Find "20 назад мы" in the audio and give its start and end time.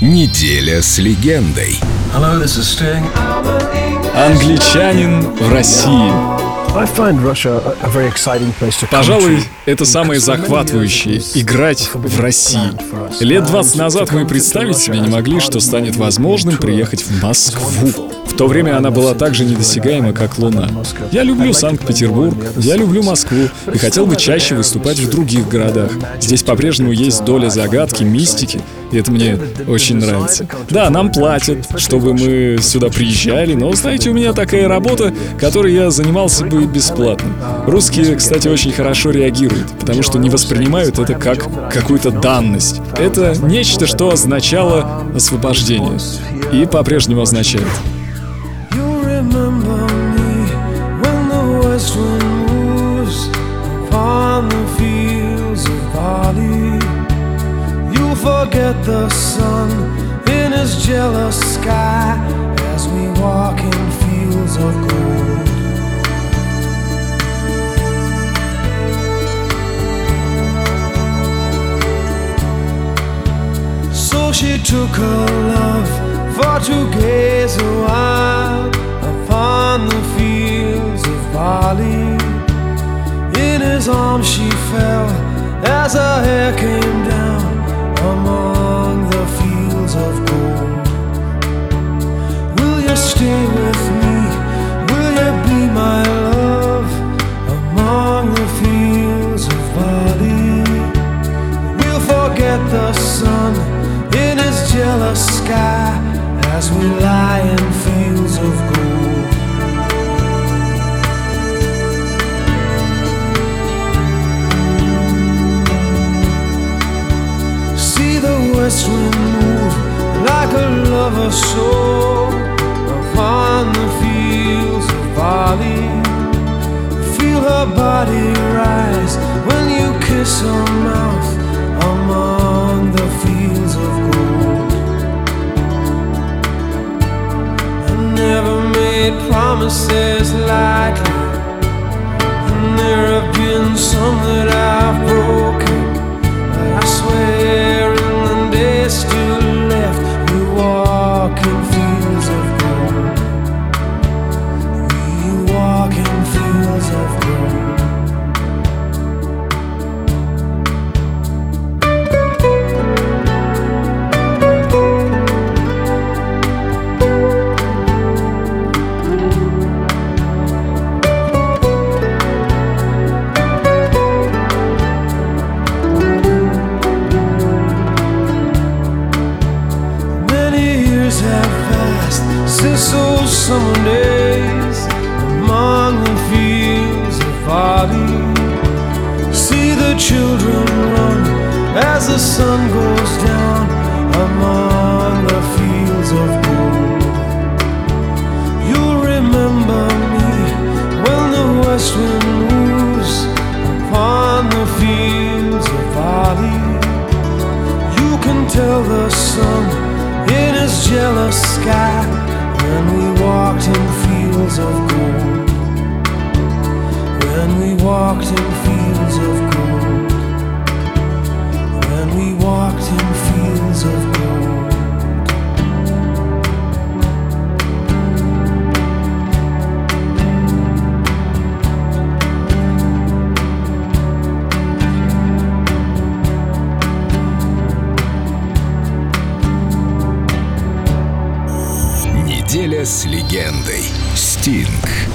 13.46-14.26